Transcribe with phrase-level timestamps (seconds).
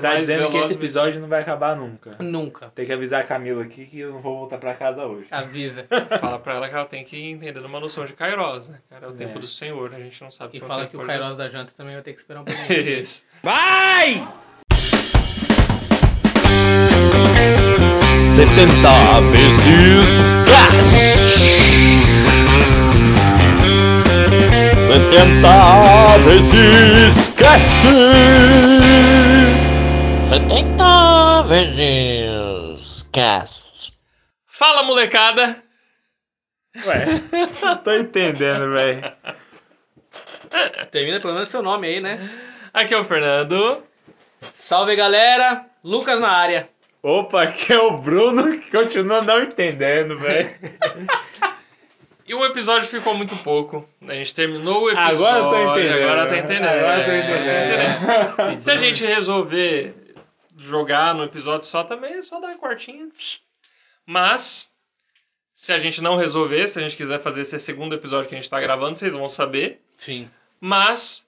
[0.00, 2.16] Tá dizendo que esse episódio não vai acabar nunca.
[2.20, 2.70] Nunca.
[2.74, 5.26] Tem que avisar a Camila aqui que eu não vou voltar pra casa hoje.
[5.30, 5.86] Avisa.
[6.20, 8.78] Fala pra ela que ela tem que entender uma noção de Kairos, né?
[8.88, 9.40] Cara, é o tempo É.
[9.40, 12.02] do Senhor, a gente não sabe E fala que o Kairos da janta também vai
[12.02, 12.72] ter que esperar um pouquinho.
[13.00, 13.24] Isso.
[13.42, 14.26] Vai!
[18.28, 22.00] 70 vezes cash.
[24.88, 27.84] 70 vezes cash.
[30.30, 33.92] 70 vezes cash.
[34.46, 35.60] Fala, molecada!
[36.86, 37.04] Ué,
[37.60, 39.12] não tô entendendo, velho.
[40.92, 42.16] Termina pelo menos seu nome aí, né?
[42.72, 43.82] Aqui é o Fernando.
[44.54, 45.66] Salve galera!
[45.82, 46.68] Lucas na área.
[47.02, 50.54] Opa, aqui é o Bruno que continua não entendendo, velho.
[52.24, 53.84] E o episódio ficou muito pouco.
[54.06, 55.26] A gente terminou o episódio.
[55.26, 56.02] Agora eu tô entendendo.
[56.04, 56.68] Agora tá entendendo.
[56.68, 58.56] Agora eu tô É, entendendo.
[58.56, 59.99] E se a gente resolver
[60.60, 63.08] jogar no episódio só também, é só dar uma quartinha.
[64.06, 64.70] Mas,
[65.54, 68.38] se a gente não resolver, se a gente quiser fazer esse segundo episódio que a
[68.38, 69.80] gente tá gravando, vocês vão saber.
[69.96, 70.30] Sim.
[70.60, 71.26] Mas,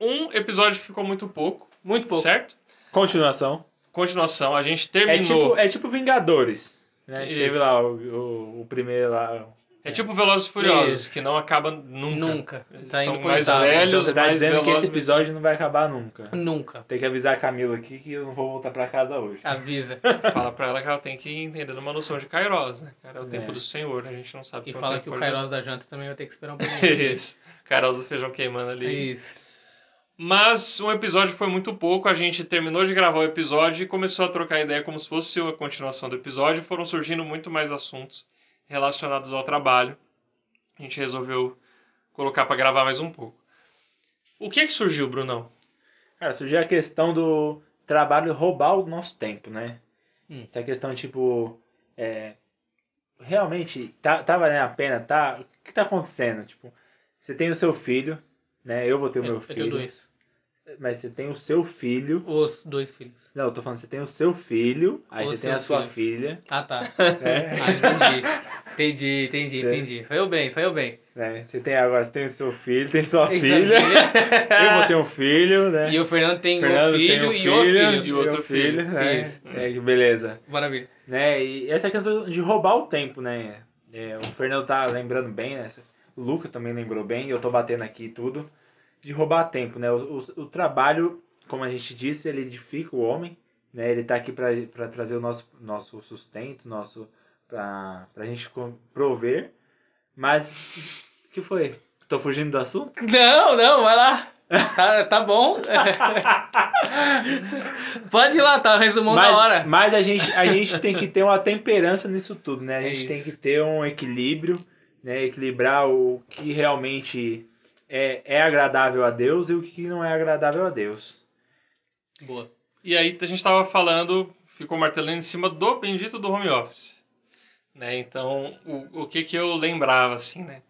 [0.00, 1.68] um episódio ficou muito pouco.
[1.82, 2.22] Muito pouco.
[2.22, 2.56] Certo?
[2.90, 3.64] Continuação.
[3.92, 5.22] Continuação, a gente É terminou.
[5.50, 6.84] tipo, é tipo Vingadores.
[7.06, 7.26] Né?
[7.26, 9.46] Teve lá o, o, o primeiro lá.
[9.88, 11.12] É tipo Velozes e Furiosos, Isso.
[11.12, 12.16] que não acaba nunca.
[12.16, 12.66] Nunca.
[12.72, 13.46] Eles Tá estão mais.
[13.48, 14.88] Então velhos, você tá mais dizendo que esse velozes.
[14.88, 16.28] episódio não vai acabar nunca.
[16.32, 16.84] Nunca.
[16.86, 19.40] Tem que avisar a Camila aqui que eu não vou voltar pra casa hoje.
[19.44, 19.98] Avisa.
[20.32, 22.92] Fala pra ela que ela tem que entender uma noção de Kairos, né?
[23.02, 23.30] Cara, é o É.
[23.30, 26.06] tempo do Senhor, a gente não sabe E fala que o Kairos da janta também
[26.06, 26.92] vai ter que esperar um pouquinho.
[27.12, 27.38] Isso.
[27.64, 29.12] Kairos do feijão queimando ali.
[29.12, 29.46] Isso.
[30.20, 34.24] Mas um episódio foi muito pouco, a gente terminou de gravar o episódio e começou
[34.24, 36.60] a trocar ideia como se fosse a continuação do episódio.
[36.62, 38.26] Foram surgindo muito mais assuntos
[38.68, 39.96] relacionados ao trabalho.
[40.78, 41.58] A gente resolveu
[42.12, 43.36] colocar pra gravar mais um pouco.
[44.38, 45.50] O que que surgiu, Brunão?
[46.18, 49.80] Cara, surgiu a questão do trabalho roubar o nosso tempo, né?
[50.30, 50.44] Hum.
[50.48, 51.58] Essa questão, tipo,
[51.96, 52.34] é,
[53.18, 55.00] realmente, tá, tá valendo a pena?
[55.00, 55.40] Tá?
[55.40, 56.44] O que tá acontecendo?
[56.44, 56.72] Tipo,
[57.20, 58.22] você tem o seu filho,
[58.64, 58.86] né?
[58.86, 59.54] Eu vou ter o meu Eu, eu filho.
[59.56, 60.08] tenho dois.
[60.78, 62.22] Mas você tem o seu filho.
[62.26, 63.30] Os dois filhos.
[63.34, 65.86] Não, eu tô falando, você tem o seu filho, aí Os você tem a sua
[65.86, 65.94] filhos.
[65.94, 66.80] filha, Ah, tá.
[66.80, 66.88] né?
[67.62, 68.48] Ah, entendi.
[68.74, 69.68] Entendi, entendi, É.
[69.74, 70.04] entendi.
[70.04, 71.00] Foi eu bem, foi eu bem.
[71.16, 71.42] né?
[71.44, 73.76] Você tem agora, você tem o seu filho, tem sua Tem filha.
[73.80, 75.90] Eu vou ter um filho, né?
[75.90, 78.04] E o Fernando tem Fernando um tem filho um e o filho.
[78.06, 78.84] e o outro filho.
[78.84, 79.22] né?
[79.22, 79.40] Isso.
[79.52, 80.38] É, que beleza.
[80.46, 80.88] Maravilha.
[81.08, 81.44] Né?
[81.44, 83.56] E essa questão de roubar o tempo, né?
[83.92, 85.66] É, o Fernando tá lembrando bem, né?
[86.14, 88.48] O Lucas também lembrou bem, eu tô batendo aqui tudo.
[89.00, 89.90] De roubar tempo, né?
[89.90, 93.36] O, o, o trabalho, como a gente disse, ele edifica o homem,
[93.72, 93.90] né?
[93.90, 97.08] Ele tá aqui para trazer o nosso, nosso sustento, nosso
[97.46, 98.50] pra, pra gente
[98.92, 99.52] prover.
[100.16, 101.78] Mas, o que foi?
[102.08, 103.02] Tô fugindo do assunto?
[103.04, 104.28] Não, não, vai lá.
[104.74, 105.60] Tá, tá bom.
[108.10, 109.64] Pode ir lá, tá o resumão mas, da hora.
[109.66, 112.78] Mas a gente, a gente tem que ter uma temperança nisso tudo, né?
[112.78, 114.58] A É gente tem que ter um equilíbrio,
[115.04, 115.24] né?
[115.24, 117.46] Equilibrar o que realmente
[117.88, 121.16] é, é agradável a Deus e o que não é agradável a Deus.
[122.20, 122.50] Boa.
[122.82, 126.98] E aí a gente estava falando, ficou martelando em cima do bendito do home office.
[127.74, 127.96] Né?
[127.98, 130.62] Então, o, o que que eu lembrava, assim, né?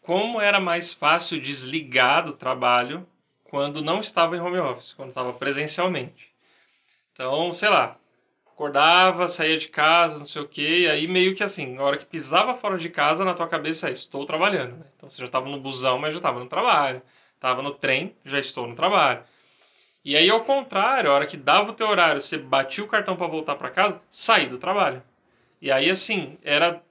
[0.00, 3.06] Como era mais fácil desligar do trabalho
[3.44, 6.32] quando não estava em home office, quando estava presencialmente.
[7.12, 7.96] Então, sei lá,
[8.54, 11.98] acordava, saía de casa, não sei o quê, e aí meio que assim, na hora
[11.98, 14.76] que pisava fora de casa, na tua cabeça é, estou trabalhando.
[14.76, 14.86] Né?
[14.96, 17.02] Então você já estava no busão, mas já estava no trabalho.
[17.34, 19.22] Estava no trem, já estou no trabalho.
[20.04, 23.16] E aí, ao contrário, a hora que dava o teu horário, você batia o cartão
[23.16, 25.02] para voltar para casa, saí do trabalho.
[25.60, 26.82] E aí, assim, era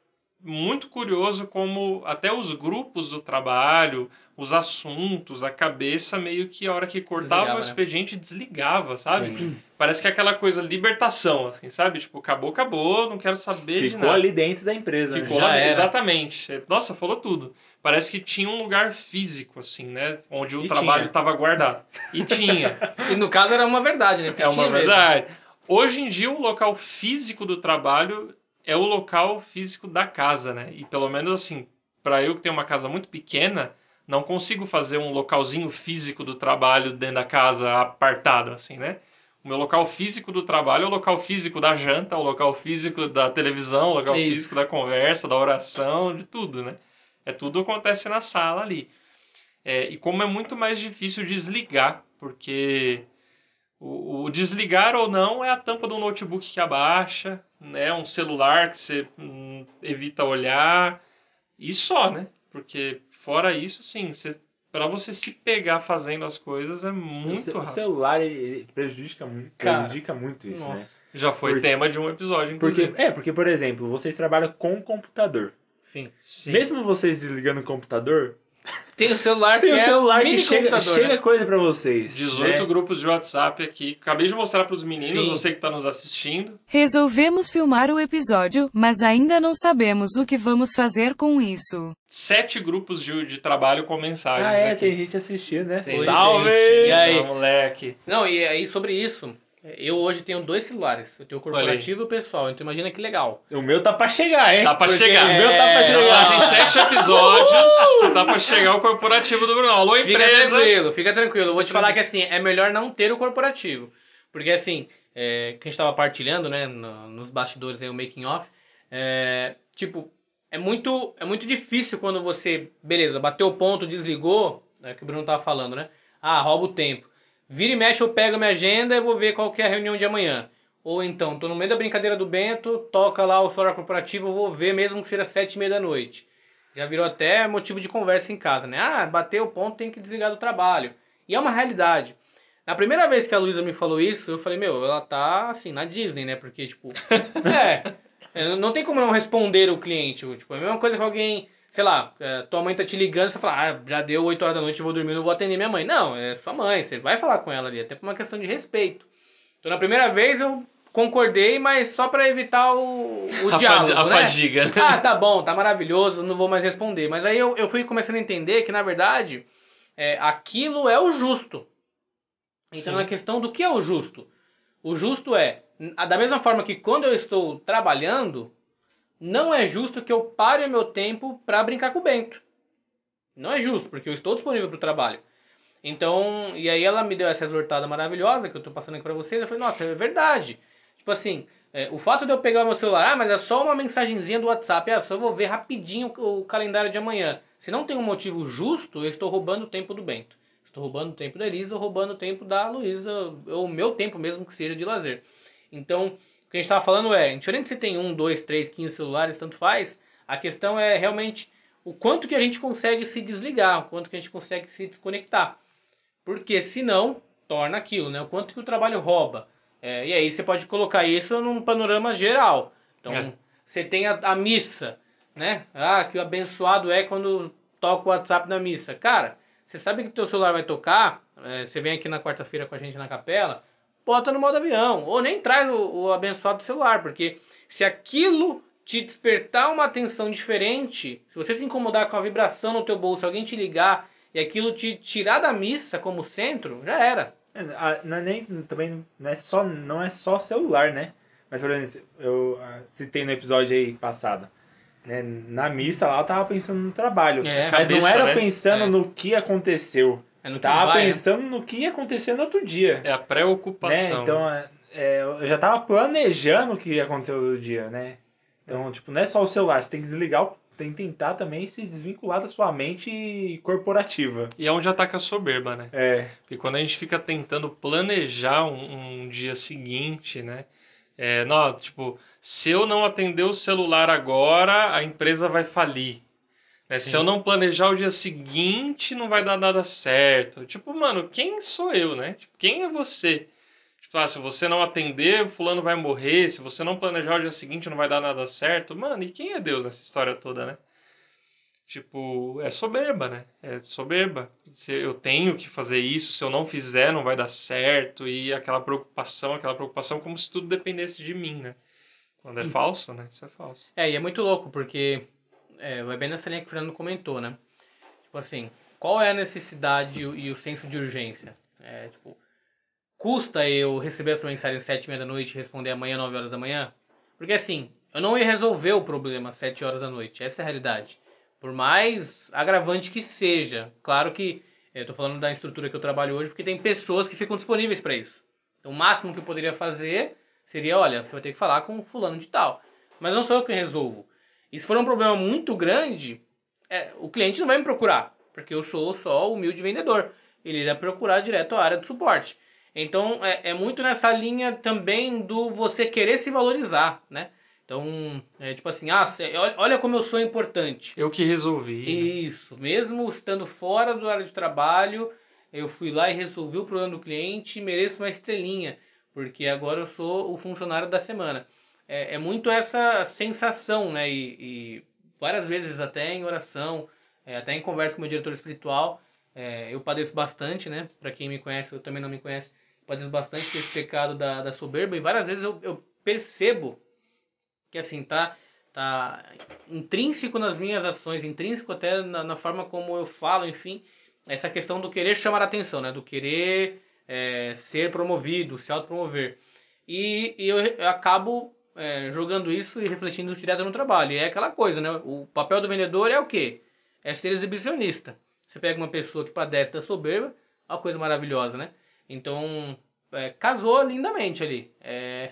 [0.43, 6.73] muito curioso como até os grupos do trabalho, os assuntos, a cabeça, meio que a
[6.73, 7.67] hora que cortava Desligava, o né?
[7.67, 9.37] expediente, desligava, sabe?
[9.37, 9.55] Sim.
[9.77, 11.99] Parece que é aquela coisa, libertação, assim, sabe?
[11.99, 14.13] Tipo, acabou, acabou, não quero saber de Ficou nada.
[14.15, 15.21] ali dentro da empresa.
[15.21, 15.43] Ficou né?
[15.47, 15.67] lá era.
[15.67, 16.61] exatamente.
[16.67, 17.53] Nossa, falou tudo.
[17.81, 20.19] Parece que tinha um lugar físico, assim, né?
[20.31, 21.83] Onde o E trabalho estava guardado.
[22.13, 22.77] E tinha.
[23.11, 24.29] E no caso era uma verdade, né?
[24.29, 24.77] Porque É uma mesmo.
[24.77, 25.25] verdade.
[25.67, 28.33] Hoje em dia, o local físico do trabalho
[28.65, 30.71] é o local físico da casa, né?
[30.73, 31.67] E pelo menos assim,
[32.01, 33.75] para eu que tenho uma casa muito pequena,
[34.07, 38.99] não consigo fazer um localzinho físico do trabalho dentro da casa apartado, assim, né?
[39.43, 43.07] O meu local físico do trabalho é o local físico da janta, o local físico
[43.09, 44.29] da televisão, o local Isso.
[44.29, 46.77] físico da conversa, da oração, de tudo, né?
[47.25, 48.89] É tudo acontece na sala ali.
[49.65, 53.05] É, e como é muito mais difícil desligar, porque
[53.79, 57.93] o, o desligar ou não é a tampa do notebook que abaixa, né?
[57.93, 61.01] Um celular que você hum, evita olhar
[61.57, 62.27] e só, né?
[62.51, 64.39] Porque fora isso, assim, você
[64.71, 67.69] pra você se pegar fazendo as coisas é O, muito o rápido.
[67.73, 70.71] celular ele, ele prejudica, muito, Cara, prejudica muito isso, né?
[70.71, 70.99] Nossa.
[71.13, 73.01] Já foi Porque- tema de um episódio, Porque, inclusive.
[73.03, 75.53] é, porque, por exemplo, vocês trabalham com computador.
[75.81, 76.09] Sim.
[76.19, 76.53] Sim.
[76.53, 78.35] Mesmo vocês desligando o computador,
[78.95, 81.17] Tem o celular tem que o é celular um que chega, computador, chega né?
[81.17, 82.15] coisa pra vocês.
[82.15, 82.65] 18 né?
[82.65, 83.97] grupos de WhatsApp aqui.
[83.99, 85.29] Acabei de mostrar pros meninos, Sim.
[85.29, 86.59] você que tá nos assistindo.
[86.67, 91.91] Resolvemos filmar o episódio, mas ainda não sabemos o que vamos fazer com isso.
[92.07, 94.81] Sete grupos de, de trabalho com mensagens Ah, é, aqui.
[94.81, 95.79] tem gente assistindo, né?
[95.79, 96.49] Tem Salve!
[96.51, 96.87] gente.
[96.87, 97.23] E aí?
[97.23, 97.97] Moleque.
[98.05, 101.19] Não, e aí sobre isso, eu hoje tenho dois celulares.
[101.19, 102.49] Eu tenho o corporativo e o pessoal.
[102.49, 103.43] Então imagina que legal.
[103.51, 104.63] O meu tá pra chegar, hein?
[104.63, 105.25] Tá pra Porque chegar.
[105.25, 106.23] O meu tá pra É, Já chegar.
[106.23, 107.71] fazem sete episódios
[108.01, 109.69] que tá pra chegar o corporativo do Bruno.
[109.71, 110.49] Alô, Fica empresa.
[110.49, 111.49] tranquilo, fica tranquilo.
[111.51, 113.91] Eu vou te falar que assim, é melhor não ter o corporativo.
[114.31, 118.25] Porque assim, é, que a gente tava partilhando, né, no- nos bastidores aí, o making
[118.25, 118.49] off,
[118.91, 120.11] é, tipo,
[120.51, 125.05] é muito, é muito difícil quando você, beleza, bateu o ponto, desligou, é que o
[125.05, 125.89] Bruno tava falando, né?
[126.21, 127.07] Ah, rouba o tempo.
[127.53, 129.95] Vira e mexe, eu pego minha agenda e vou ver qual que é a reunião
[129.95, 130.49] de amanhã.
[130.83, 134.33] Ou então, tô no meio da brincadeira do Bento, toca lá o celular corporativo, eu
[134.33, 136.27] vou ver mesmo que seja sete e meia da noite.
[136.75, 138.79] Já virou até motivo de conversa em casa, né?
[138.79, 140.95] Ah, bateu o ponto, tem que desligar do trabalho.
[141.29, 142.15] E é uma realidade.
[142.65, 145.71] Na primeira vez que a Luísa me falou isso, eu falei, meu, ela tá assim,
[145.71, 146.35] na Disney, né?
[146.35, 146.91] Porque, tipo,
[147.55, 147.93] é,
[148.33, 150.25] é, não tem como não responder o cliente.
[150.37, 153.29] Tipo, é a mesma coisa que alguém, sei lá, é, tua mãe tá te ligando,
[153.29, 155.57] você fala, ah, já deu 8 horas da noite, eu vou dormir, não vou atender
[155.57, 155.83] minha mãe.
[155.83, 158.45] Não, é sua mãe, você vai falar com ela ali, até por uma questão de
[158.45, 159.07] respeito.
[159.59, 164.03] Então, na primeira vez eu concordei, mas só pra evitar o, o A, diálogo, a
[164.03, 164.21] né?
[164.21, 164.71] fadiga.
[164.75, 167.09] Ah, tá bom, tá maravilhoso, não vou mais responder.
[167.09, 169.43] Mas aí eu, eu fui começando a entender que, na verdade,
[169.97, 171.65] é, aquilo é o justo.
[172.71, 172.99] Então, Sim.
[172.99, 174.27] na questão do que é o justo.
[174.83, 175.63] O justo é,
[176.07, 178.53] da mesma forma que quando eu estou trabalhando,
[179.25, 182.41] não é justo que eu pare o meu tempo para brincar com o Bento.
[183.33, 185.21] Não é justo, porque eu estou disponível para o trabalho.
[185.81, 189.13] Então, e aí ela me deu essa exortada maravilhosa que eu tô passando aqui para
[189.13, 189.39] vocês.
[189.39, 190.59] Eu falei, nossa, é verdade.
[190.97, 193.73] Tipo assim, é, o fato de eu pegar meu celular, ah, mas é só uma
[193.73, 197.39] mensagenzinha do WhatsApp, ah, só vou ver rapidinho o o calendário de amanhã.
[197.57, 200.35] Se não tem um motivo justo, eu estou roubando o tempo do Bento.
[200.65, 203.91] Estou roubando o tempo da Elisa ou roubando o tempo da Luísa, ou o meu
[203.91, 205.23] tempo mesmo que seja de lazer.
[205.71, 206.17] Então,
[206.53, 209.57] que a gente estava falando é, diferente se tem um, dois, três, quinze celulares, tanto
[209.57, 211.51] faz, a questão é realmente
[211.83, 214.85] o quanto que a gente consegue se desligar, o quanto que a gente consegue se
[214.85, 215.57] desconectar.
[216.23, 218.21] Porque senão, torna aquilo, né?
[218.21, 219.47] O quanto que o trabalho rouba.
[219.81, 222.71] É, e aí você pode colocar isso num panorama geral.
[222.99, 223.33] Então, É.
[223.65, 224.99] você tem a, a missa,
[225.35, 225.65] né?
[225.73, 228.93] Ah, que o abençoado é quando toca o WhatsApp na missa.
[228.93, 232.75] Cara, você sabe que teu celular vai tocar, é, você vem aqui na quarta-feira com
[232.75, 233.63] a gente na capela,
[234.05, 235.05] bota no modo avião.
[235.05, 240.29] Ou nem traz o, o abençoado do celular, porque se aquilo te despertar uma atenção
[240.29, 244.39] diferente, se você se incomodar com a vibração no teu bolso, alguém te ligar e
[244.39, 247.33] aquilo te tirar da missa como centro, já era.
[247.53, 251.13] É, não é nem, também não é, só, não é só celular, né?
[251.49, 254.49] Mas, por exemplo, eu ah, citei no episódio aí passado.
[255.05, 255.21] Né?
[255.21, 257.45] Na missa lá eu tava pensando no trabalho.
[257.45, 258.33] É, mas não cabeça, era né?
[258.33, 258.87] pensando É.
[258.87, 260.23] no que aconteceu.
[260.43, 261.05] É Tava vai, né?
[261.05, 263.01] pensando no que ia acontecer no outro dia.
[263.03, 263.23] É a né?
[263.25, 264.23] preocupação.
[264.23, 268.17] Então, é, é, eu já tava planejando o que ia acontecer no outro dia, né?
[268.65, 271.67] Então, tipo, não é só o celular, você tem que desligar, tem que tentar também
[271.67, 274.49] se desvincular da sua mente corporativa.
[274.57, 275.89] E é onde ataca a soberba, né?
[275.93, 280.65] É, Porque quando a gente fica tentando planejar um, um dia seguinte, né?
[281.17, 286.22] É, não, tipo, se eu não atender o celular agora, a empresa vai falir.
[286.93, 286.99] Né?
[286.99, 290.63] Se eu não planejar o dia seguinte, não vai dar nada certo.
[290.63, 292.33] Tipo, mano, quem sou eu, né?
[292.33, 293.49] Tipo, quem é você?
[293.99, 296.51] Tipo, ah, se você não atender, o fulano vai morrer.
[296.51, 298.95] Se você não planejar o dia seguinte, não vai dar nada certo.
[298.95, 300.77] Mano, e quem é Deus nessa história toda, né?
[301.87, 303.45] Tipo, é soberba, né?
[303.63, 304.51] É soberba.
[304.75, 308.27] Se eu tenho que fazer isso, se eu não fizer, não vai dar certo.
[308.27, 311.75] E aquela preocupação, aquela preocupação como se tudo dependesse de mim, né?
[312.43, 313.27] Quando é falso, né?
[313.31, 313.91] Isso é falso.
[313.95, 315.23] É, e é muito louco, porque
[315.79, 317.57] é, vai bem nessa linha que o Fernando comentou, né?
[318.23, 321.55] Tipo assim, qual é a necessidade e o, senso de urgência?
[321.81, 322.37] É, tipo,
[323.17, 326.35] custa eu receber essa mensagem às sete e meia da noite e responder amanhã, nove
[326.35, 326.93] horas da manhã?
[327.37, 330.63] Porque assim, eu não ia resolver o problema às sete horas da noite, essa é
[330.63, 331.19] a realidade.
[331.59, 333.91] Por mais agravante que seja.
[334.01, 334.63] Claro que
[334.93, 337.99] eu tô falando da estrutura que eu trabalho hoje, porque tem pessoas que ficam disponíveis
[337.99, 338.43] para isso.
[338.79, 342.03] Então, o máximo que eu poderia fazer seria, olha, você vai ter que falar com
[342.03, 342.81] fulano de tal.
[343.19, 344.25] Mas não sou eu que resolvo.
[344.73, 346.41] E se for um problema muito grande,
[346.89, 350.31] é, o cliente não vai me procurar, porque eu sou só o humilde vendedor.
[350.65, 352.57] Ele irá procurar direto a área de suporte.
[352.95, 357.51] Então é, é muito nessa linha também do você querer se valorizar, né?
[357.85, 359.25] Então, é tipo assim, ah,
[359.77, 361.13] olha como eu sou importante.
[361.15, 362.05] Eu que resolvi.
[362.05, 362.11] né?
[362.11, 365.31] Isso, mesmo estando fora do área de trabalho,
[365.71, 368.97] eu fui lá e resolvi o problema do cliente e mereço uma estrelinha,
[369.33, 371.67] porque agora eu sou o funcionário da semana.
[372.07, 374.29] É, é muito essa sensação, né?
[374.29, 375.03] E, e
[375.39, 377.09] várias vezes até em oração,
[377.45, 379.21] é, até em conversa com meu diretor espiritual,
[379.55, 381.09] é, eu padeço bastante, né?
[381.19, 382.71] Para quem me conhece, eu também não me conhece,
[383.05, 386.99] padeço bastante desse pecado da, da soberba e várias vezes eu, eu percebo
[387.91, 388.57] que assim tá
[388.93, 389.43] tá
[389.87, 394.03] intrínseco nas minhas ações, intrínseco até na, na forma como eu falo, enfim,
[394.45, 396.11] essa questão do querer chamar a atenção, né?
[396.11, 399.57] Do querer é, ser promovido, se autopromover.
[400.07, 404.31] E, e eu, eu acabo é, jogando isso e refletindo direto no trabalho.
[404.31, 405.11] E é aquela coisa, né?
[405.23, 406.81] O papel do vendedor é o quê?
[407.23, 408.37] É ser exibicionista.
[408.67, 410.53] Você pega uma pessoa que padece da soberba,
[410.89, 411.91] uma coisa maravilhosa, né?
[412.27, 412.97] Então,
[413.31, 414.91] é, casou lindamente ali.
[414.99, 415.51] É,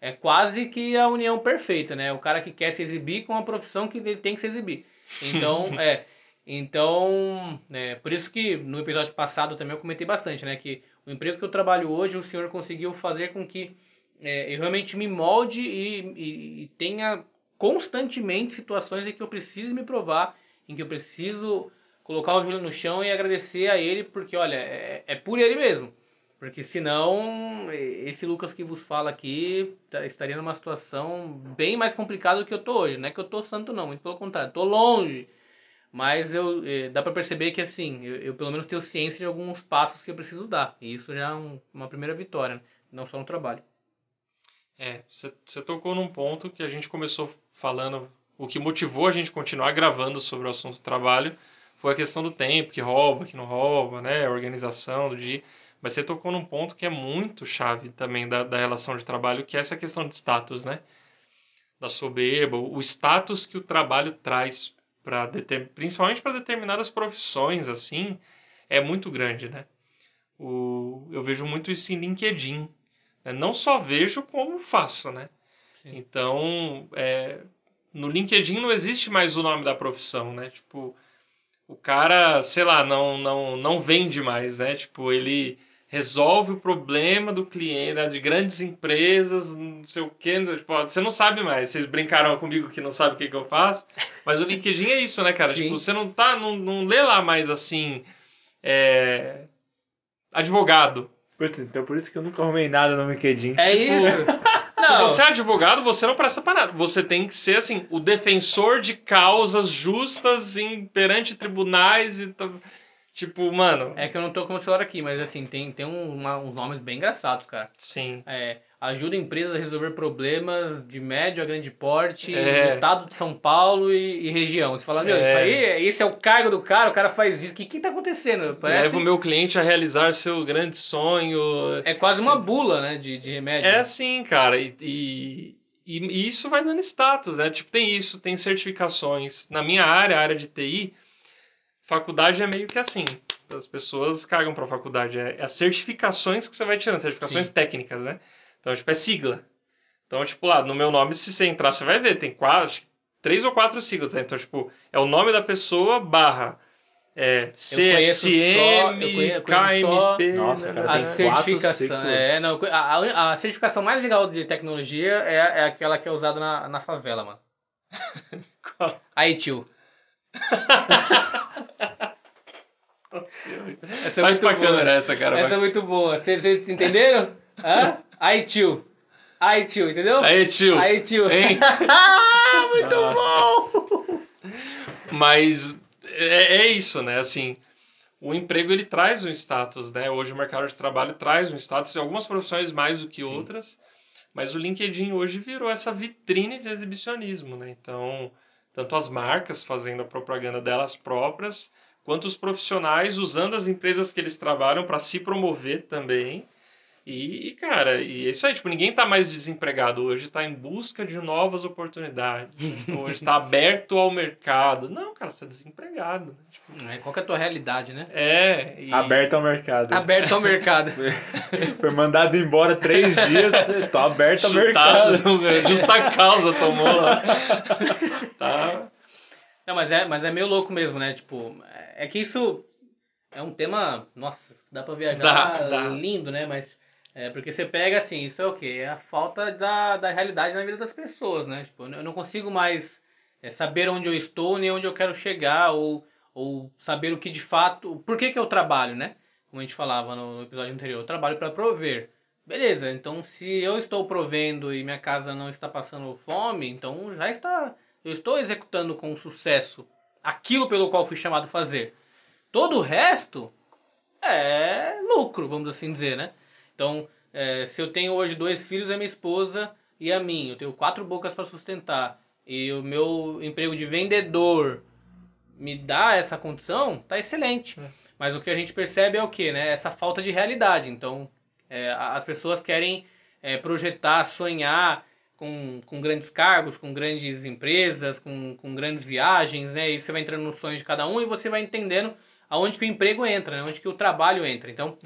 [0.00, 2.12] é quase que a união perfeita, né?
[2.12, 4.86] O cara que quer se exibir com a profissão que ele tem que se exibir.
[5.22, 6.04] Então, é.
[6.46, 10.56] Então, é, por isso que no episódio passado também eu comentei bastante, né?
[10.56, 13.76] Que o emprego que eu trabalho hoje, o senhor conseguiu fazer com que
[14.20, 17.24] é, eu realmente me molde e, e- e tenha
[17.56, 21.70] constantemente situações em que eu preciso me provar, em que eu preciso
[22.04, 25.56] colocar o joelho no chão e agradecer a ele, porque olha, é, é por ele
[25.56, 25.92] mesmo.
[26.38, 32.38] Porque senão, esse Lucas que vos fala aqui tá- estaria numa situação bem mais complicada
[32.40, 32.96] do que eu tô hoje.
[32.96, 35.28] Não é que eu tô santo, não, muito pelo contrário, tô longe.
[35.92, 39.62] Mas eu, dá pra perceber que assim, eu, eu pelo menos tenho ciência de alguns
[39.62, 40.76] passos que eu preciso dar.
[40.80, 42.60] E isso já é um- uma primeira vitória, né?
[42.92, 43.62] não só no trabalho.
[44.78, 48.08] É, você tocou num ponto que a gente começou falando,
[48.38, 51.36] o que motivou a gente continuar gravando sobre o assunto trabalho
[51.76, 55.42] foi a questão do tempo, que rouba, que não rouba, né, a organização do dia.
[55.80, 59.44] Mas você tocou num ponto que é muito chave também da, da relação de trabalho,
[59.44, 60.80] que é essa questão de status, né?
[61.80, 65.28] Da soberba, o status que o trabalho traz para
[65.74, 68.18] principalmente para determinadas profissões assim,
[68.68, 69.64] é muito grande, né?
[70.38, 72.68] O, eu vejo muito isso em LinkedIn.
[73.28, 73.38] Né?
[73.38, 75.28] Não só vejo como faço, né?
[75.82, 75.96] Sim.
[75.96, 77.38] Então, é,
[77.92, 80.50] no LinkedIn não existe mais o nome da profissão, né?
[80.50, 80.96] Tipo,
[81.66, 84.74] o cara, sei lá, não, não, não vende mais, né?
[84.74, 90.42] Tipo, ele resolve o problema do cliente, né, de grandes empresas, não sei o quê.
[90.44, 91.70] Tipo, você não sabe mais.
[91.70, 93.86] Vocês brincaram comigo que não sabe o que, que eu faço.
[94.24, 95.54] Mas o LinkedIn é isso, né, cara?
[95.54, 95.62] Sim.
[95.62, 98.04] Tipo, você não tá, não, não lê lá mais assim.
[98.62, 99.44] é,
[100.32, 101.10] advogado.
[101.38, 103.54] Putz, então por isso que eu nunca arrumei nada no LinkedIn.
[103.56, 104.16] É Tipo, isso!
[104.78, 105.08] Se Não.
[105.08, 106.72] você é advogado, você não presta para nada.
[106.72, 112.52] Você tem que ser assim, o defensor de causas justas em, perante tribunais e tal.
[113.12, 115.84] tipo, mano, É que eu não tô com o celular aqui, mas assim, tem, tem
[115.84, 117.68] um- uma- uns nomes bem engraçados, cara.
[117.76, 118.22] sim.
[118.24, 122.62] É, ajuda empresas a resolver problemas de médio a grande porte É.
[122.62, 124.78] no estado de São Paulo e, e região.
[124.78, 125.22] Você fala, meu, É.
[125.22, 127.52] isso aí, esse é o cargo do cara, o cara faz isso.
[127.54, 128.54] O que que tá acontecendo?
[128.56, 128.82] Parece...
[128.84, 131.40] Leva o meu cliente a realizar seu grande sonho.
[131.84, 133.68] É quase uma bula, né, de, de remédio.
[133.68, 135.56] É assim, cara, e, e,
[135.86, 137.50] e isso vai dando status, né?
[137.50, 139.48] Tipo, tem isso, tem certificações.
[139.50, 140.94] Na minha área, a área de TI,
[141.84, 143.04] faculdade é meio que assim.
[143.52, 145.18] As pessoas cagam pra faculdade.
[145.18, 147.54] É, é as certificações que você vai tirando, certificações Sim.
[147.54, 148.20] técnicas, né?
[148.60, 149.42] Então, tipo, é sigla.
[150.06, 152.80] Então, tipo, lá, no meu nome, se você entrar, você vai ver, tem quatro, acho
[152.80, 152.86] que
[153.20, 154.14] três ou quatro siglas.
[154.14, 154.22] Né?
[154.22, 156.58] Então, tipo, é o nome da pessoa barra
[157.14, 160.32] é, CSM, KMP.
[160.34, 161.96] Nossa, cara, A tem certificação.
[161.96, 166.12] quatro É, não, a, a- certificação mais legal de tecnologia é, é aquela que é
[166.12, 167.38] usada na, na favela, mano.
[168.78, 169.00] Qual?
[169.14, 169.68] Aí, tio.
[174.04, 174.66] Essa é Faz muito pra boa.
[174.68, 175.40] câmera essa, cara.
[175.40, 176.18] Essa é muito boa.
[176.18, 177.34] Vocês vocês entenderam?
[177.64, 177.98] Hã?
[178.20, 178.84] Aí, tio.
[179.40, 180.22] Aí, tio, entendeu?
[180.24, 180.78] Aí, tio.
[180.78, 181.30] Aí, tio.
[181.30, 181.58] Hein?
[182.70, 184.20] muito bom!
[185.12, 187.18] Mas é, é isso, né?
[187.18, 187.56] Assim,
[188.20, 190.10] o emprego ele traz um status, né?
[190.10, 193.78] Hoje o mercado de trabalho traz um status, em algumas profissões mais do que outras,
[194.34, 197.70] mas o LinkedIn hoje virou essa vitrine de exibicionismo, né?
[197.70, 198.32] Então,
[198.72, 201.70] tanto as marcas fazendo a propaganda delas próprias,
[202.02, 206.46] quanto os profissionais usando as empresas que eles trabalham para se promover também.
[207.10, 210.52] E, e, cara, e é isso aí, tipo, ninguém tá mais desempregado hoje, tá em
[210.52, 212.54] busca de novas oportunidades.
[212.86, 214.90] hoje tá aberto ao mercado.
[214.90, 216.26] Não, cara, você tá desempregado.
[216.26, 216.36] Né?
[216.50, 218.06] Tipo, É, Qual que é a tua realidade, né?
[218.12, 218.74] é.
[218.78, 219.94] E, Aberto ao mercado.
[219.94, 220.90] Aberto ao mercado.
[221.80, 223.54] Foi mandado embora três dias,
[223.90, 225.16] tô aberto ao mercado.
[225.16, 227.22] chutado, justa causa tomou lá.
[228.36, 228.86] tá.
[229.66, 231.14] Não, mas é, mas é meio louco mesmo, né?
[231.14, 231.56] Tipo,
[231.96, 232.62] é que isso
[233.34, 235.82] é um tema, nossa, dá pra viajar Dá, dá.
[235.88, 236.44] lindo, né?
[236.44, 236.76] Mas
[237.18, 238.82] É, porque você pega assim, isso é o quê?
[238.82, 241.64] É a falta da, da realidade na vida das pessoas, né?
[241.64, 243.02] Tipo, eu não consigo mais
[243.42, 247.28] é, saber onde eu estou nem onde eu quero chegar, ou, ou saber o que
[247.28, 247.96] de fato.
[248.06, 249.16] Por que, que eu trabalho, né?
[249.50, 252.08] Como a gente falava no episódio anterior, eu trabalho para prover.
[252.46, 257.28] Beleza, então se eu estou provendo e minha casa não está passando fome, então já
[257.28, 257.74] está.
[258.04, 259.88] Eu estou executando com sucesso
[260.22, 261.96] aquilo pelo qual fui chamado a fazer.
[262.52, 263.52] Todo o resto
[264.22, 266.32] é lucro, vamos assim dizer, né?
[266.78, 270.54] Então, é, se eu tenho hoje dois filhos, a minha esposa e a mim, eu
[270.56, 274.84] tenho quatro bocas para sustentar, e o meu emprego de vendedor
[275.58, 277.80] me dá essa condição, tá excelente.
[277.80, 277.90] É.
[278.16, 279.70] Mas o que a gente percebe é o que, né?
[279.70, 280.88] Essa falta de realidade.
[280.88, 281.28] Então,
[281.68, 283.04] é, as pessoas querem
[283.42, 285.04] é, projetar, sonhar
[285.36, 289.90] com, com grandes cargos, com grandes empresas, com, com grandes viagens, né?
[289.90, 292.14] E você vai entrando nos sonhos de cada um e você vai entendendo
[292.48, 293.68] aonde que o emprego entra, né?
[293.68, 294.70] onde que o trabalho entra.
[294.70, 294.96] Então,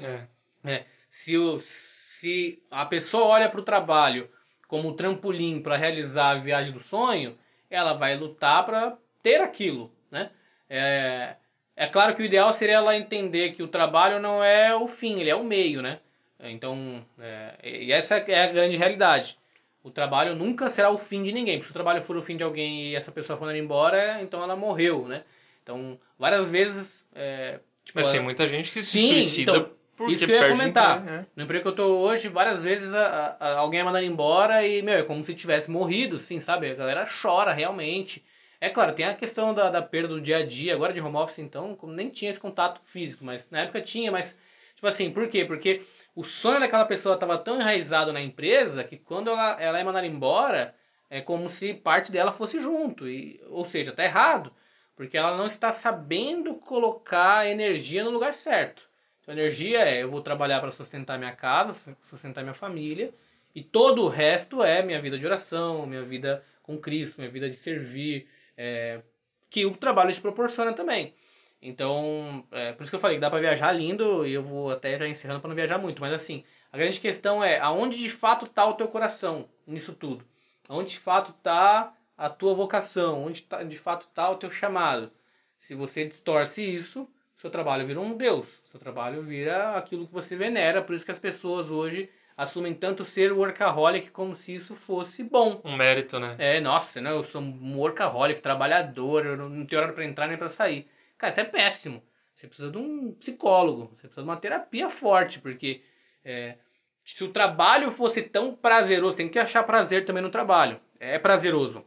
[0.63, 0.85] É.
[1.13, 4.27] se, o, se a pessoa olha para o trabalho
[4.67, 7.37] como um trampolim para realizar a viagem do sonho,
[7.69, 10.31] ela vai lutar para ter aquilo, né?
[10.67, 11.35] É,
[11.75, 15.19] é claro que o ideal seria ela entender que o trabalho não é o fim,
[15.19, 15.99] ele é o meio, né?
[16.39, 19.37] Então, é, e essa é a grande realidade.
[19.83, 21.57] O trabalho nunca será o fim de ninguém.
[21.57, 24.41] Porque se o trabalho for o fim de alguém e essa pessoa for embora, então
[24.41, 25.23] ela morreu, né?
[25.61, 27.07] Então, várias vezes...
[27.13, 30.31] É, tipo, Mas tem ela- muita gente que se Sim, suicida então, porque isso que
[30.31, 30.97] eu ia comentar.
[30.97, 31.25] emprego, né?
[31.35, 34.81] No emprego que eu tô hoje, várias vezes a- a- alguém é mandado embora e,
[34.81, 36.69] meu, é como se tivesse morrido, assim, sabe?
[36.71, 38.23] A galera chora realmente.
[38.61, 41.17] É claro, tem a questão da, da perda do dia a dia, agora de home
[41.17, 44.37] office, então, como nem tinha esse contato físico, mas na época tinha, mas,
[44.73, 45.43] tipo assim, por quê?
[45.43, 45.81] Porque
[46.15, 50.07] o sonho daquela pessoa estava tão enraizado na empresa que quando ela, ela é mandada
[50.07, 50.73] embora,
[51.09, 53.07] é como se parte dela fosse junto.
[53.07, 54.53] E, ou seja, tá errado,
[54.95, 58.87] porque ela não está sabendo colocar a energia no lugar certo.
[59.23, 63.13] Então, energia é eu vou trabalhar para sustentar minha casa, sustentar minha família,
[63.55, 67.49] e todo o resto é minha vida de oração, minha vida com Cristo, minha vida
[67.49, 68.27] de servir,
[68.57, 69.01] é,
[69.49, 71.13] que o trabalho te proporciona também.
[71.61, 74.71] Então, é, por isso que eu falei que dá para viajar lindo, e eu vou
[74.71, 78.09] até já encerrando para não viajar muito, mas assim, a grande questão é aonde de
[78.09, 80.25] fato está o teu coração nisso tudo?
[80.67, 83.23] Aonde de fato está a tua vocação?
[83.23, 85.09] Onde tá, de fato está o teu chamado?
[85.57, 87.07] Se você distorce isso,
[87.43, 88.61] seu trabalho vira um deus.
[88.63, 90.81] Seu trabalho vira aquilo que você venera.
[90.81, 95.59] Por isso que as pessoas hoje assumem tanto ser workaholic como se isso fosse bom.
[95.65, 96.37] Um mérito, né?
[96.39, 97.11] É, nossa, né?
[97.11, 100.87] Eu sou um workaholic, trabalhador, eu não tenho hora para entrar nem para sair.
[101.17, 102.01] Cara, isso é péssimo.
[102.33, 105.81] Você precisa de um psicólogo, você precisa de uma terapia forte, porque
[106.23, 106.55] é,
[107.03, 110.79] se o trabalho fosse tão prazeroso, tem que achar prazer também no trabalho.
[110.97, 111.83] É prazeroso.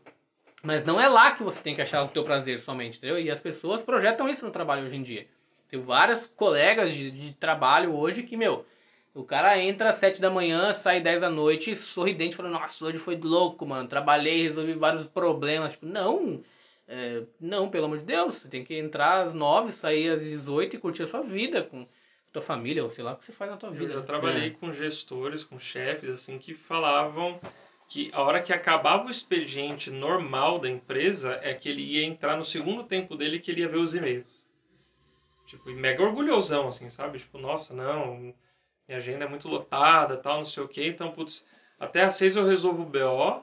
[0.63, 3.19] Mas não é lá que você tem que achar o teu prazer somente, entendeu?
[3.19, 5.27] E as pessoas projetam isso no trabalho hoje em dia.
[5.69, 8.65] Tenho vários colegas de, de trabalho hoje que, meu,
[9.15, 12.99] o cara entra às 7 da manhã, sai 10 da noite, sorridente, falando, nossa, hoje
[12.99, 13.89] foi louco, mano.
[13.89, 15.73] Trabalhei, resolvi vários problemas.
[15.73, 16.43] Tipo, não,
[16.87, 18.37] é, não, pelo amor de Deus.
[18.37, 21.87] Você tem que entrar às 9, sair às 18 e curtir a sua vida com
[22.33, 23.95] tua família, ou sei lá o que você faz na tua Eu vida.
[23.95, 24.07] já né?
[24.07, 27.41] trabalhei com gestores, com chefes, assim, que falavam
[27.89, 32.37] que a hora que acabava o expediente normal da empresa é que ele ia entrar
[32.37, 34.45] no segundo tempo dele que ele ia ver os e-mails.
[35.47, 37.19] Tipo, e mega orgulhosão, assim, sabe?
[37.19, 38.35] Tipo, nossa, não, minha
[38.99, 41.47] agenda é muito lotada, tal, não sei o quê, então, putz,
[41.79, 43.43] até às seis eu resolvo o BO,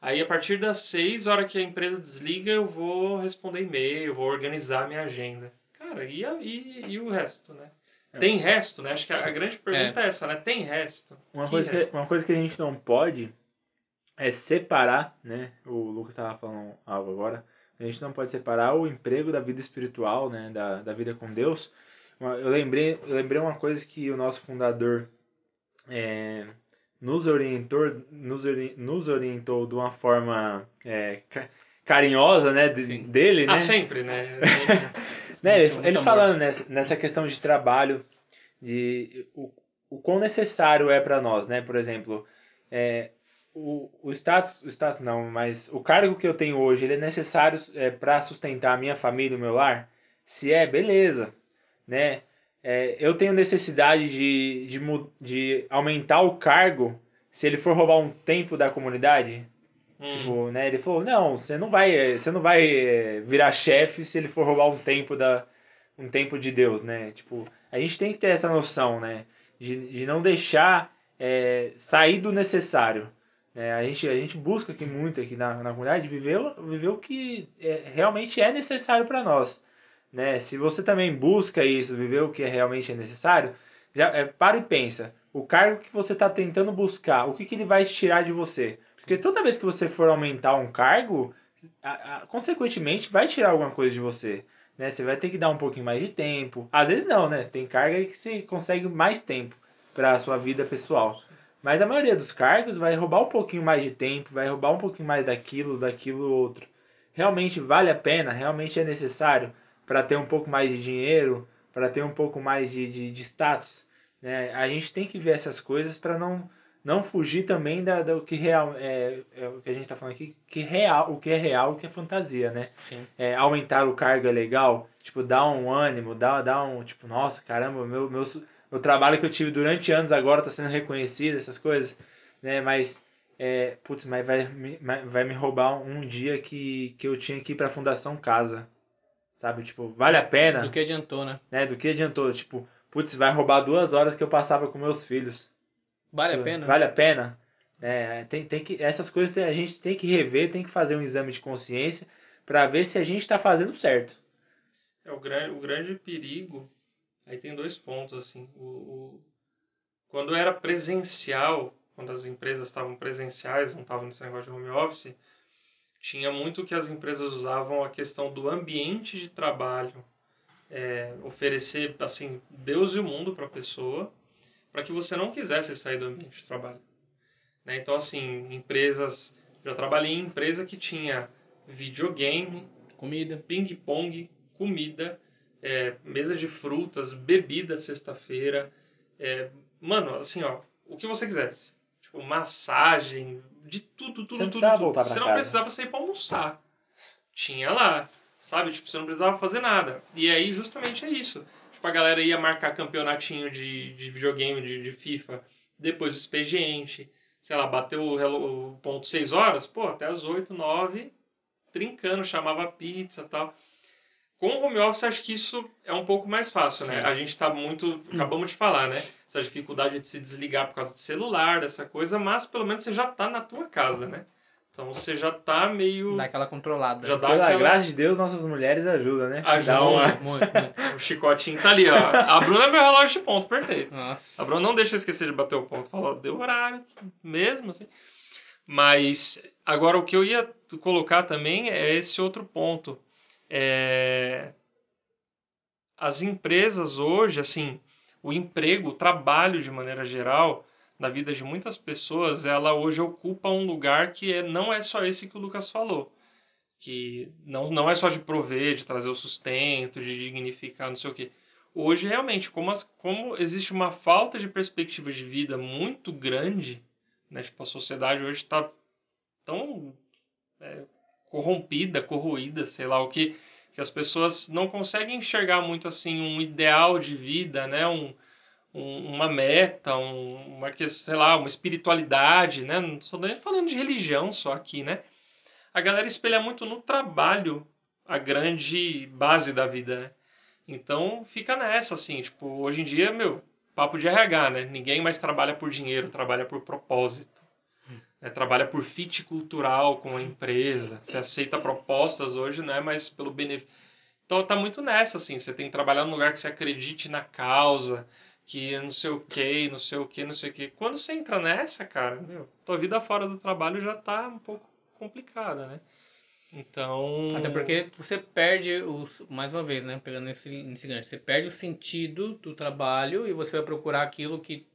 [0.00, 4.26] aí a partir das seis, hora que a empresa desliga, eu vou responder e-mail, vou
[4.28, 5.52] organizar minha agenda.
[5.72, 7.70] Cara, e, a- e, e o resto, né?
[8.18, 8.90] Tem resto, né?
[8.90, 10.06] Acho que a, a grande pergunta é.
[10.06, 10.34] essa, né?
[10.36, 11.16] Tem resto.
[11.32, 11.90] Uma Que coisa, resto?
[11.90, 13.32] que, uma coisa que a gente não pode
[14.16, 15.52] é separar, né?
[15.64, 17.44] O Lucas estava falando algo agora.
[17.80, 20.50] A gente não pode separar o emprego da vida espiritual, né?
[20.52, 21.72] Da, da vida com Deus.
[22.20, 25.08] Eu lembrei, eu lembrei uma coisa que o nosso fundador
[25.88, 26.46] é,
[27.00, 31.48] nos orientou, nos, ori- nos orientou de uma forma é, ca-
[31.84, 32.68] carinhosa, né?
[32.68, 33.54] de- dele, né?
[33.54, 34.38] Ah, sempre, né?
[35.42, 38.04] Né, ele, ele falando nessa, nessa questão de trabalho,
[38.60, 39.50] de o,
[39.88, 41.62] o quão necessário é para nós, né?
[41.62, 42.26] Por exemplo,
[42.70, 43.12] é,
[43.54, 46.98] o, o status, o status não, mas o cargo que eu tenho hoje, ele é
[46.98, 47.58] necessário
[47.98, 49.88] para sustentar a minha família, o meu lar?
[50.24, 51.34] Se é, beleza,
[51.86, 52.22] né?
[52.62, 54.80] É, eu tenho necessidade de, de,
[55.20, 57.00] de aumentar o cargo
[57.32, 59.46] se ele for roubar um tempo da comunidade?
[59.98, 60.08] Hum.
[60.08, 60.68] Tipo, né?
[60.68, 64.44] Ele falou, não, você não vai, você não vai eh, virar chefe se ele for
[64.44, 65.46] roubar um tempo da,
[65.98, 67.10] um tempo de Deus, né?
[67.12, 69.24] Tipo, a gente tem que ter essa noção, né?
[69.58, 73.10] De, de não deixar eh, sair do necessário.
[73.60, 73.74] Né?
[73.74, 76.96] A gente, a gente busca aqui muito aqui na, na comunidade viver, o- viver o
[76.96, 79.62] que eh, realmente é necessário para nós.
[80.10, 80.38] Né?
[80.38, 83.54] Se você também busca isso, viver o que realmente é necessário,
[83.94, 85.14] já, eh, para e pensa.
[85.32, 88.78] o cargo que você está tentando buscar, o que, que ele vai tirar de você.
[88.96, 91.32] Porque toda vez que você for aumentar um cargo,
[91.82, 94.42] a- a- consequentemente vai tirar alguma coisa de você.
[94.78, 94.90] Né?
[94.90, 96.66] Você vai ter que dar um pouquinho mais de tempo.
[96.72, 97.44] Às vezes não, né?
[97.44, 99.54] Tem carga que você consegue mais tempo
[99.94, 101.20] para a sua vida pessoal.
[101.62, 104.78] Mas a maioria dos cargos vai roubar um pouquinho mais de tempo, vai roubar um
[104.78, 106.66] pouquinho mais daquilo, daquilo outro.
[107.12, 108.32] Realmente vale a pena?
[108.32, 109.52] Realmente é necessário
[109.86, 113.22] para ter um pouco mais de dinheiro, para ter um pouco mais de, de, de
[113.22, 113.86] status?
[114.22, 114.52] Né?
[114.54, 116.48] A gente tem que ver essas coisas para não
[116.82, 120.14] não fugir também da, do que real é, é o que a gente está falando
[120.14, 122.70] aqui, que real, o que é real, o que é fantasia, né?
[122.78, 123.06] Sim.
[123.18, 127.42] É, aumentar o cargo é legal, tipo, dá um ânimo, dá, dá um, tipo, nossa,
[127.42, 128.22] caramba, meu, meu,
[128.70, 131.98] meu trabalho que eu tive durante anos agora está sendo reconhecido, essas coisas,
[132.42, 132.60] né?
[132.60, 133.04] Mas,
[133.38, 137.40] é, putz, mas vai, me- vai vai me roubar um dia que, que eu tinha
[137.40, 138.68] que ir para a Fundação Casa,
[139.36, 139.62] sabe?
[139.64, 141.40] Tipo, vale a pena, Do que adiantou, né?
[141.50, 141.66] né?
[141.66, 142.32] Do que adiantou?
[142.32, 145.50] Tipo, putz, vai roubar duas horas que eu passava com meus filhos.
[146.12, 146.66] Vale a pena?
[146.66, 147.38] Vale a pena?
[147.82, 151.00] É, tem, tem que, essas coisas a gente tem que rever, tem que fazer um
[151.02, 152.06] exame de consciência
[152.44, 154.18] para ver se a gente está fazendo certo.
[155.04, 156.70] É, o, grande, o grande perigo,
[157.30, 158.48] aí tem dois pontos, assim.
[158.56, 159.20] O, o-
[160.08, 165.14] quando era presencial, quando as empresas estavam presenciais, não estavam nesse negócio de home office,
[166.00, 170.04] tinha muito que as empresas usavam a questão do ambiente de trabalho,
[170.70, 174.12] é, oferecer, assim, Deus e o mundo para a pessoa,
[174.72, 176.80] para que você não quisesse sair do ambiente de trabalho.
[177.64, 177.76] Né?
[177.76, 179.36] Então, assim, empresas...
[179.64, 181.28] Já trabalhei em empresa que tinha
[181.68, 182.66] videogame,
[182.96, 183.36] Comida.
[183.36, 185.20] ping-pong, comida,
[185.62, 188.70] é, mesa de frutas, bebida sexta-feira.
[189.18, 191.72] é, mano, assim, ó, o que você quisesse.
[192.02, 194.60] Tipo, massagem, de tudo, tudo, Você tudo.
[194.60, 194.78] tudo.
[194.78, 195.34] voltar Você não casa.
[195.38, 196.62] precisava sair pra almoçar.
[197.34, 198.72] Tinha lá, sabe?
[198.72, 200.02] Tipo, você não precisava fazer nada.
[200.14, 201.44] E aí, justamente é isso.
[201.72, 205.42] Tipo, a galera ia marcar campeonatinho de, de videogame, de, de FIFA,
[205.78, 207.10] depois do expediente.
[207.40, 211.10] Sei lá, bateu o, ponto 6 horas, pô, até as 8, 9,
[211.72, 213.54] trincando, chamava pizza e tal.
[214.40, 217.00] Com o home office, acho que isso é um pouco mais fácil, né?
[217.02, 217.06] Sim.
[217.06, 218.00] A gente tá muito.
[218.12, 219.02] Acabamos de falar, né?
[219.28, 222.90] Essa dificuldade de se desligar por causa de celular, dessa coisa, mas pelo menos você
[222.92, 224.24] já tá na tua casa, né?
[224.72, 226.16] Então você já tá meio.
[226.16, 227.06] Dá aquela controlada.
[227.06, 227.58] Já dá Pela aquela.
[227.58, 229.42] graça de Deus, nossas mulheres ajudam, né?
[229.44, 229.72] Ajuda.
[229.74, 230.94] Dá uma- Muito, muito, muito.
[230.94, 231.96] O chicotinho tá ali, ó.
[231.96, 233.92] A Bruna é meu relógio de ponto, perfeito.
[233.92, 234.40] Nossa.
[234.42, 235.90] A Bruna não deixa eu esquecer de bater o ponto.
[235.90, 236.82] Fala, ó, deu horário,
[237.22, 237.86] mesmo assim.
[238.66, 240.48] Mas, agora o que eu ia
[240.80, 242.98] colocar também é esse outro ponto.
[243.50, 244.54] É,
[245.96, 247.78] As empresas hoje, assim,
[248.22, 250.66] o emprego, o trabalho de maneira geral,
[250.98, 255.04] na vida de muitas pessoas, ela hoje ocupa um lugar que é, não é só
[255.04, 256.12] esse que o Lucas falou.
[256.80, 261.10] Que não, não é só de prover, de trazer o sustento, de dignificar, não sei
[261.10, 261.32] o quê.
[261.74, 266.82] Hoje, realmente, como, as- como existe uma falta de perspectiva de vida muito grande,
[267.30, 267.42] né?
[267.44, 268.70] Tipo, a sociedade hoje está
[269.44, 269.94] tão
[270.60, 270.84] é,
[271.30, 273.36] corrompida, corroída, sei lá o que,
[273.72, 277.86] que as pessoas não conseguem enxergar muito assim um ideal de vida, né?
[277.86, 278.14] Um,
[278.74, 282.80] um- uma meta, um, uma sei lá, uma espiritualidade, né?
[282.80, 285.02] Não estou nem falando de religião só aqui, né?
[285.74, 287.66] A galera espelha muito no trabalho
[288.06, 290.10] a grande base da vida, né?
[290.68, 293.42] Então fica nessa assim, tipo, hoje em dia, meu,
[293.74, 294.64] papo de RH, né?
[294.64, 297.42] Ninguém mais trabalha por dinheiro, trabalha por propósito.
[298.20, 298.30] Né?
[298.30, 301.00] Trabalha por fit cultural com a empresa.
[301.02, 303.68] Você aceita propostas hoje, não é mais pelo benefício.
[304.26, 305.38] Então tá muito nessa, assim.
[305.38, 308.06] Você tem que trabalhar num lugar que você acredite na causa,
[308.46, 310.68] que não sei o que, não sei o que, não sei o que.
[310.68, 314.68] Quando você entra nessa, cara, meu, tua vida fora do trabalho já tá um pouco
[314.94, 315.80] complicada, né?
[316.52, 317.36] Então.
[317.36, 319.24] Até porque você perde os.
[319.28, 320.00] Mais uma vez, né?
[320.02, 321.08] Pegando nesse, nesse gancho.
[321.08, 324.66] Você perde o sentido do trabalho e você vai procurar aquilo que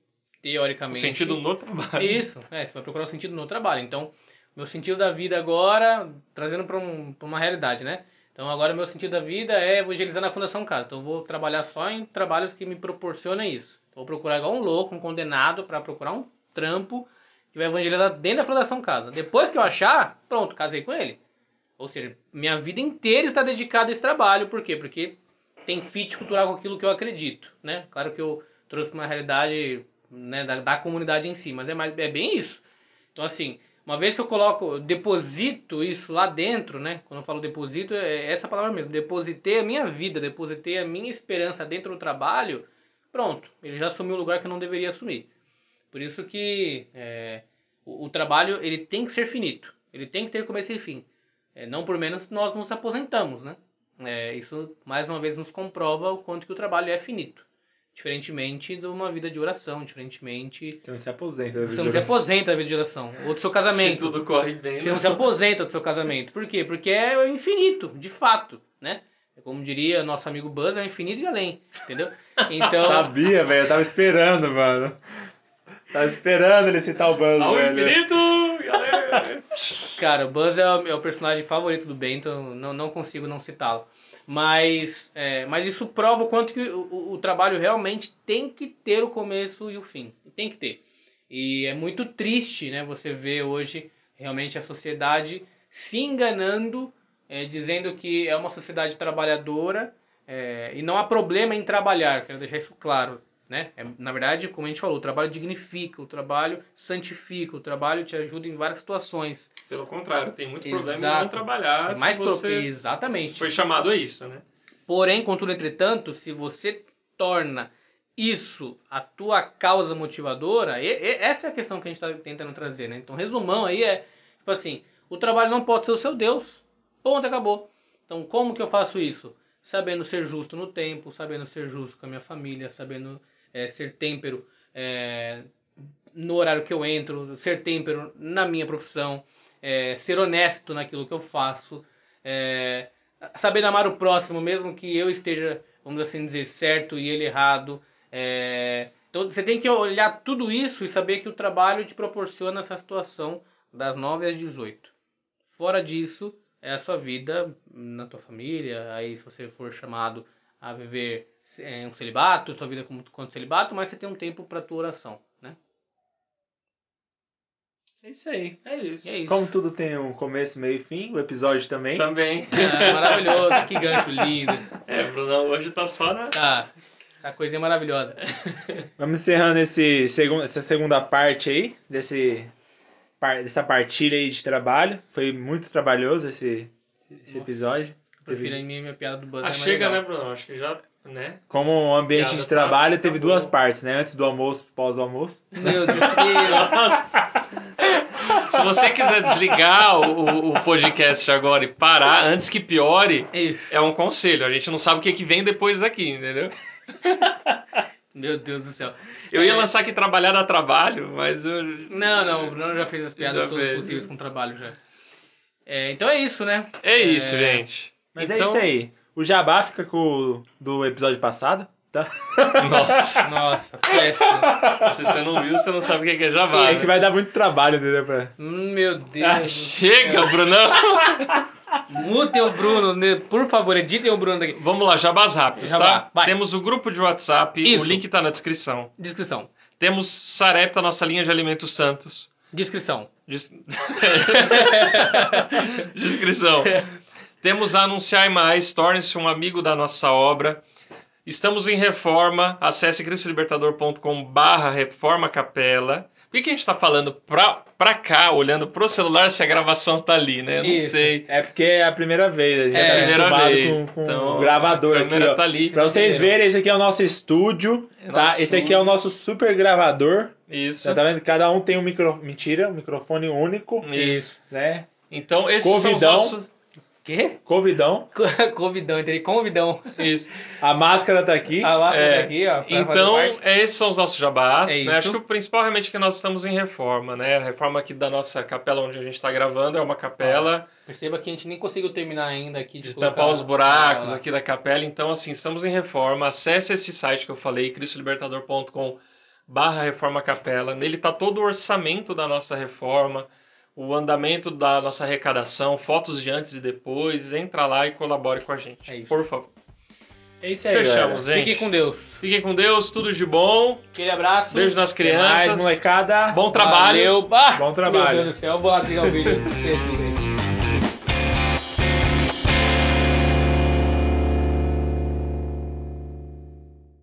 [0.46, 1.00] O teoricamente.
[1.00, 2.06] sentido no trabalho.
[2.06, 3.82] Isso, é, você vai procurar o sentido no trabalho.
[3.82, 4.12] Então,
[4.56, 8.06] meu sentido da vida agora, trazendo para um, uma realidade, né?
[8.32, 10.86] Então, agora meu sentido da vida é evangelizar na Fundação Casa.
[10.86, 13.82] Então, eu vou trabalhar só em trabalhos que me proporcionam isso.
[13.96, 17.08] Vou procurar igual um louco, um condenado, para procurar um trampo
[17.52, 19.10] que vai evangelizar dentro da Fundação Casa.
[19.10, 21.20] Depois que eu achar, pronto, casei com ele.
[21.78, 24.48] Ou seja, minha vida inteira está dedicada a esse trabalho.
[24.48, 24.76] Por quê?
[24.76, 25.18] Porque
[25.66, 27.88] tem fit cultural com aquilo que eu acredito, né?
[27.90, 31.98] Claro que eu trouxe uma realidade né, da, da comunidade em si, mas é, mais,
[31.98, 32.64] é bem isso.
[33.12, 37.02] Então, assim, uma vez que eu coloco, deposito isso lá dentro, né?
[37.06, 38.92] Quando eu falo deposito, é essa palavra mesmo.
[38.92, 42.66] Depositei a minha vida, depositei a minha esperança dentro do trabalho,
[43.12, 43.48] pronto.
[43.62, 45.30] Ele já assumiu o lugar que eu não deveria assumir.
[45.92, 47.44] Por isso que é,
[47.86, 49.72] o, o trabalho, ele tem que ser finito.
[49.94, 51.06] Ele tem que ter começo e fim.
[51.54, 53.56] É, não por menos nós nos aposentamos, né?
[54.00, 57.46] É, isso, mais uma vez, nos comprova o quanto que o trabalho é finito.
[57.96, 60.82] Diferentemente de uma vida de oração, diferentemente.
[60.84, 61.60] Você não se aposenta.
[61.62, 63.14] da Você vida não de se aposenta da vida de oração.
[63.26, 64.00] Ou do seu Se casamento.
[64.12, 64.78] tudo corre bem.
[64.78, 64.92] Você né?
[64.92, 66.34] não se aposenta do seu casamento.
[66.34, 66.66] Por quê?
[66.66, 69.02] Porque é infinito, de fato, né?
[69.44, 72.10] Como diria nosso amigo Buzz, é infinito e além, entendeu?
[72.50, 73.64] Então, Sabia, velho.
[73.64, 74.96] Eu tava esperando, mano.
[75.92, 77.80] Tava esperando ele citar o Buzz, Ao velho.
[77.80, 78.16] infinito,
[78.66, 79.44] galera.
[80.00, 83.40] cara, o Buzz é o, é o personagem favorito do Bento, não, não consigo não
[83.40, 83.88] citá-lo.
[84.28, 89.04] Mas, é, mas isso prova o quanto que o, o- trabalho realmente tem que ter
[89.04, 90.14] o começo e o fim.
[90.36, 90.84] Tem que ter.
[91.30, 96.94] E é muito triste, né, você ver hoje realmente a sociedade se enganando,
[97.30, 99.94] é, dizendo que é uma sociedade trabalhadora
[100.28, 102.26] é, e não há problema em trabalhar.
[102.26, 103.22] Quero deixar isso claro.
[103.48, 103.72] Né?
[103.78, 108.04] É, na verdade, como a gente falou, o trabalho dignifica, o trabalho santifica, o trabalho
[108.04, 109.52] te ajuda em várias situações.
[109.70, 111.22] Pelo contrário, tem muito problema em Exato.
[111.24, 111.92] não trabalhar.
[111.92, 113.38] É mais se você Exatamente.
[113.38, 114.42] foi chamado a isso, né?
[114.88, 116.84] Porém, contudo, entretanto, se você
[117.18, 117.72] torna
[118.18, 122.12] isso a tua causa motivadora, e- e- essa é a questão que a gente está
[122.22, 122.98] tentando trazer, né?
[122.98, 124.08] Então, resumão aí é,
[124.40, 126.64] tipo assim, o trabalho não pode ser o seu Deus.
[127.04, 127.70] Ponto, acabou.
[128.06, 129.36] Então, como que eu faço isso?
[129.62, 133.20] Sabendo ser justo no tempo, sabendo ser justo com a minha família, sabendo
[133.56, 135.44] eh, ser têmpero eh,
[136.14, 139.24] no horário que eu entro, ser têmpero na minha profissão,
[139.62, 141.84] eh, ser honesto naquilo que eu faço,
[142.24, 142.90] eh,
[143.36, 147.82] sabendo amar o próximo, mesmo que eu esteja, vamos assim dizer, certo e ele errado.
[148.12, 152.60] É, Então você tem que olhar tudo isso e saber que o trabalho te proporciona
[152.60, 153.42] essa situação
[153.74, 154.90] das 9 às 18.
[155.58, 160.26] Fora disso, é a sua vida na tua família, aí se você for chamado
[160.60, 161.35] a viver é,
[161.88, 165.20] um celibato, sua vida como quanto celibato, mas você tem um tempo para tua oração,
[165.42, 165.56] né?
[168.04, 168.60] É isso aí.
[168.64, 169.10] É isso.
[169.10, 169.28] É isso.
[169.28, 171.98] Como tudo tem um começo, meio e fim, o episódio também.
[171.98, 172.48] Também.
[172.52, 174.54] É, maravilhoso, que gancho lindo.
[174.86, 176.28] É, Brunão hoje tá só na.
[176.28, 176.70] Tá,
[177.24, 178.16] a coisinha maravilhosa.
[179.00, 182.48] Vamos encerrando esse essa segunda parte aí, desse,
[183.42, 185.02] dessa partilha aí de trabalho.
[185.10, 186.70] Foi muito trabalhoso esse,
[187.10, 187.96] esse episódio.
[188.24, 189.44] Prefiro a minha, minha piada do Buzz.
[189.44, 190.16] é Ah, mais chega, né, legal.
[190.16, 190.32] Brunão?
[190.32, 190.80] Acho que já.
[191.06, 191.36] Né?
[191.48, 193.94] Como um ambiente Piada de trabalho, tá- teve tá duas partes, né?
[193.96, 195.44] Antes do almoço, pós do almoço.
[195.52, 196.00] Meu Deus.
[198.50, 203.76] Se você quiser desligar o, o- o podcast agora e parar antes que piore, Isso.
[203.76, 204.46] é um conselho.
[204.46, 206.50] A gente não sabe o que, que vem depois daqui, entendeu?
[208.14, 208.94] Meu Deus do céu.
[209.32, 211.62] Eu ia É, lançar que trabalhar dá trabalho, mas eu.
[211.64, 213.78] Não, não, o Bruno já fez as piadas Já todas fez.
[213.78, 214.72] possíveis com o trabalho já.
[215.66, 216.68] É, então é isso, né?
[216.82, 217.40] É isso, É.
[217.40, 217.92] gente.
[218.14, 218.92] Mas é Então- isso aí.
[219.16, 222.08] O jabá fica com o do episódio passado, tá?
[222.70, 223.28] Nossa.
[223.30, 224.94] Nossa, péssimo.
[224.94, 226.70] Se você não viu, você não sabe o que que é jabá.
[226.70, 226.80] É né?
[226.80, 228.06] que vai dar muito trabalho, entendeu?
[228.06, 228.28] Pra...
[228.38, 229.26] Hum, Meu Deus.
[229.26, 230.28] Ah, chega, céu.
[230.30, 230.72] Brunão!
[231.90, 233.16] Mutem o Bruno, né?
[233.16, 234.58] por favor, editem o Bruno daqui.
[234.62, 236.12] Vamos lá, jabás rápidos, Jabá, tá?
[236.14, 236.26] vai.
[236.26, 237.84] Temos o grupo de WhatsApp, Isso.
[237.84, 238.90] o link tá na descrição.
[238.98, 239.50] Descrição.
[239.78, 242.30] Temos Sarepta, nossa linha de alimentos santos.
[242.52, 243.08] Descrição.
[243.28, 243.52] Des-
[245.96, 246.64] Descrição.
[247.46, 250.64] Temos a Anunciar Mais, torne-se um amigo da nossa obra.
[251.28, 256.10] Estamos em reforma, acesse cristolibertador.com barra reforma capela.
[256.28, 259.46] Por que, que a gente está falando pra, pra cá, olhando pro celular, se a
[259.46, 260.58] gravação tá ali, né?
[260.58, 260.90] Eu não Isso.
[260.90, 261.24] sei.
[261.28, 263.78] É porque é a primeira vez, a gente É, tá primeira vez.
[263.78, 265.36] com, com Então, o gravador aqui, ó.
[265.36, 265.70] tá ali.
[265.70, 268.24] Pra vocês verem, esse aqui é o nosso estúdio, É tá?
[268.24, 270.30] nosso Esse aqui é o nosso super gravador.
[270.50, 270.88] Isso.
[270.88, 271.22] Tá, tá vendo?
[271.22, 272.18] Cada um tem um micro...
[272.24, 274.42] Mentira, um microfone único, Isso.
[274.50, 274.86] né?
[275.12, 276.55] Então, esses são os nossos...
[277.06, 277.38] Quê?
[277.46, 278.10] Convidão.
[278.56, 279.20] Convidão, entendi.
[279.20, 279.80] Convidão.
[280.00, 280.32] Isso.
[280.60, 281.64] A máscara tá aqui.
[281.64, 282.64] A máscara É, tá aqui, ó.
[282.68, 284.72] Então, esses são os nossos jabás.
[284.72, 284.98] É né?
[284.98, 287.38] Acho que o principal realmente é que nós estamos em reforma, né?
[287.38, 291.18] A reforma aqui da nossa capela onde a gente está gravando é uma capela Perceba
[291.18, 294.40] que a gente nem conseguiu terminar ainda aqui de, de tampar os buracos aqui da
[294.40, 294.86] capela.
[294.86, 296.28] Então, assim, estamos em reforma.
[296.28, 299.00] Acesse esse site que eu falei, cristolibertador.com
[299.48, 300.76] barra reforma capela.
[300.76, 303.28] Nele está todo o orçamento da nossa reforma,
[303.76, 307.34] o andamento da nossa arrecadação, fotos de antes e depois.
[307.34, 308.90] Entra lá e colabore com a gente.
[308.90, 309.08] É isso.
[309.10, 309.50] Por favor.
[310.42, 311.22] É isso aí, Fechamos, galera.
[311.24, 311.40] gente.
[311.40, 312.18] Fiquem com Deus.
[312.20, 313.80] Fiquem com Deus, tudo de bom.
[313.92, 314.54] Aquele abraço.
[314.54, 315.62] Beijo nas Até mais, crianças.
[315.62, 316.28] molecada.
[316.34, 317.22] Bom trabalho.
[317.22, 317.28] Valeu.
[317.32, 318.16] Ah, Bom trabalho.
[318.16, 319.42] Meu Deus do céu, vou lá o vídeo.